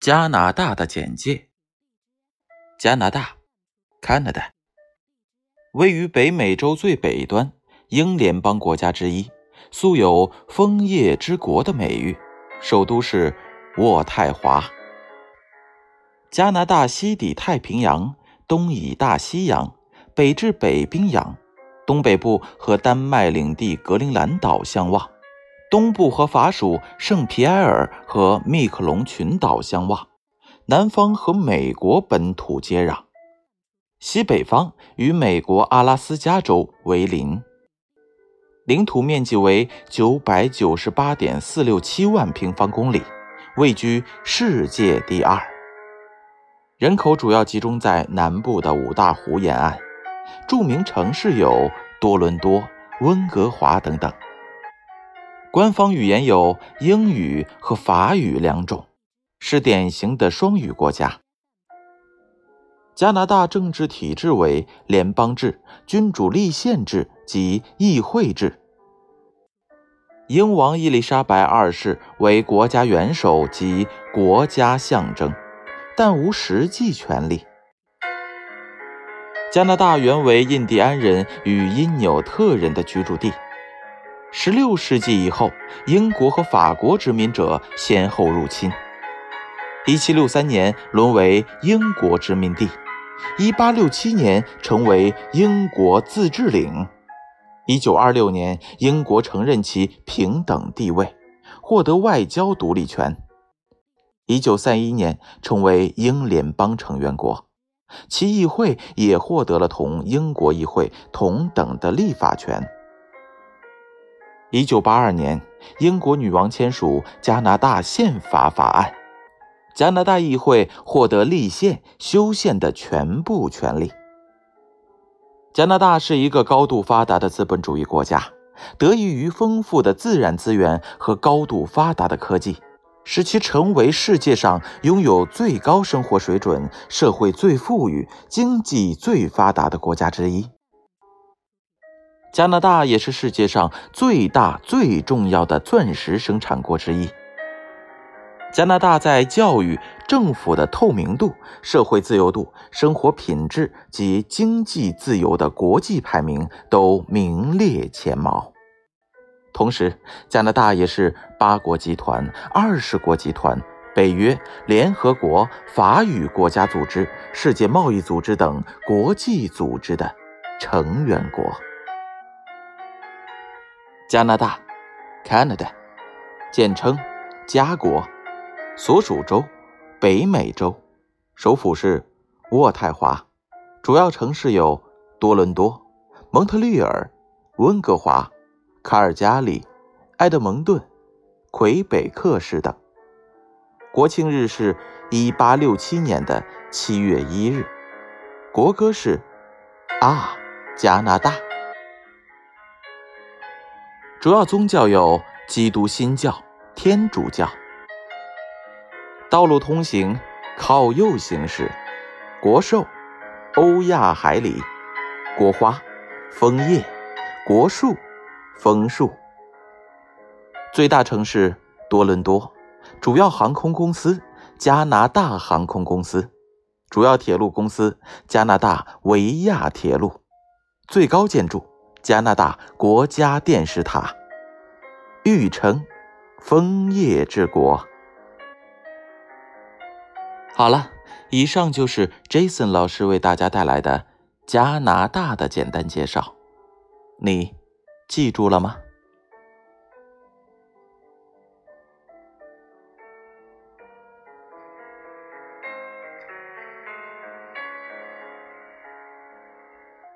[0.00, 1.48] 加拿大的简介：
[2.78, 3.36] 加拿大
[4.00, 4.44] （Canada）
[5.74, 7.52] 位于北美洲最北端，
[7.88, 9.30] 英联邦国家之一，
[9.70, 12.16] 素有“枫叶之国”的美誉。
[12.62, 13.36] 首都是
[13.76, 14.64] 渥太华。
[16.30, 18.14] 加拿大西抵太平洋，
[18.48, 19.76] 东倚大西洋，
[20.14, 21.36] 北至北冰洋，
[21.86, 25.10] 东北部和丹麦领地格陵兰岛相望。
[25.70, 30.08] 东部和法属圣皮埃尔和密克隆群岛相望，
[30.66, 33.04] 南方和美国本土接壤，
[34.00, 37.40] 西北方与美国阿拉斯加州为邻，
[38.66, 43.00] 领土面积为九百九十八点四六七万平方公里，
[43.56, 45.40] 位居世界第二。
[46.78, 49.78] 人口主要集中在南部的五大湖沿岸，
[50.48, 52.60] 著名城市有多伦多、
[53.02, 54.12] 温哥华等等。
[55.52, 58.86] 官方语言有英语和法语两种，
[59.40, 61.18] 是典型的双语国家。
[62.94, 68.60] 加拿大政治体制为联邦制、君主立宪制及议会制。
[70.28, 75.34] 英王伊丽莎白二世为国家元首及国家象征，
[75.96, 77.44] 但无实际权利。
[79.50, 83.32] 加拿大原为印第安人与因纽特人的居住地。
[84.32, 85.50] 十六世纪以后，
[85.86, 88.70] 英国和法国殖民者先后入侵。
[89.86, 92.68] 一七六三年沦为英国殖民地，
[93.38, 96.86] 一八六七年成为英国自治领，
[97.66, 101.16] 一九二六年英国承认其平等地位，
[101.60, 103.16] 获得外交独立权。
[104.26, 107.46] 一九三一年成为英联邦成员国，
[108.08, 112.70] 其议会也获得了同英国议会同等的立法权。
[114.50, 115.40] 一九八二年，
[115.78, 118.92] 英国女王签署加拿大宪法法案，
[119.76, 123.92] 加拿大议会获得立宪、修宪的全部权利。
[125.52, 128.32] 加拿大是一个高度发达的资本主义国家，
[128.76, 132.56] 得益于丰富的自然资源和高度发达的科技，
[133.04, 140.48] 使其成为世界上拥有最高生活水准、社会最富裕、经济最发达的国家之一。
[142.32, 147.08] 加拿大也是世界上最大、最重要的钻石生产国之一。
[148.52, 158.52] 加拿大在教育、政府的透明度、社会自由度、生活品质及经济自由的国际排名都名列前茅。
[159.52, 163.60] 同时，加拿大也是八国集团、二十国集团、
[163.94, 164.36] 北约、
[164.66, 170.12] 联合国、法语国家组织、世界贸易组织等国际组织的
[170.60, 171.44] 成员国。
[174.10, 174.58] 加拿大
[175.24, 175.68] （Canada），
[176.50, 176.98] 简称
[177.46, 178.02] 加国，
[178.74, 179.44] 所属州
[180.00, 180.74] 北美洲，
[181.36, 182.04] 首府是
[182.50, 183.24] 渥太华，
[183.84, 184.82] 主要城市有
[185.20, 185.80] 多伦多、
[186.32, 187.08] 蒙特利尔、
[187.58, 188.28] 温哥华、
[188.82, 189.64] 卡尔加里、
[190.16, 190.82] 埃德蒙顿、
[191.52, 192.74] 魁北克市等。
[193.92, 194.76] 国庆日是
[195.12, 196.42] 一八六七年的
[196.72, 197.64] 七月一日，
[198.52, 199.20] 国歌是
[200.00, 200.36] 啊，
[200.76, 201.32] 加拿大。
[204.20, 206.44] 主要宗教有基督新教、
[206.74, 207.48] 天主教。
[209.30, 210.20] 道路通行
[210.58, 211.72] 靠右行驶。
[212.42, 212.86] 国兽
[213.56, 214.62] 欧亚海狸。
[215.38, 215.80] 国花
[216.30, 216.84] 枫叶。
[217.46, 217.96] 国树
[218.58, 219.10] 枫树。
[220.74, 221.56] 最大城市
[221.88, 222.52] 多伦多。
[223.00, 224.20] 主要航空公司
[224.58, 226.30] 加拿大航空公司。
[226.90, 227.98] 主要铁路公司
[228.28, 230.20] 加拿大维亚铁路。
[230.86, 231.69] 最高建筑。
[232.02, 234.14] 加拿大国家电视塔，
[235.24, 235.84] 誉称
[236.40, 237.86] “枫叶之国”。
[240.54, 240.90] 好了，
[241.30, 244.06] 以上就是 Jason 老师为大家带来的
[244.46, 246.34] 加拿大的简单介绍，
[247.18, 247.54] 你
[248.08, 248.76] 记住了吗？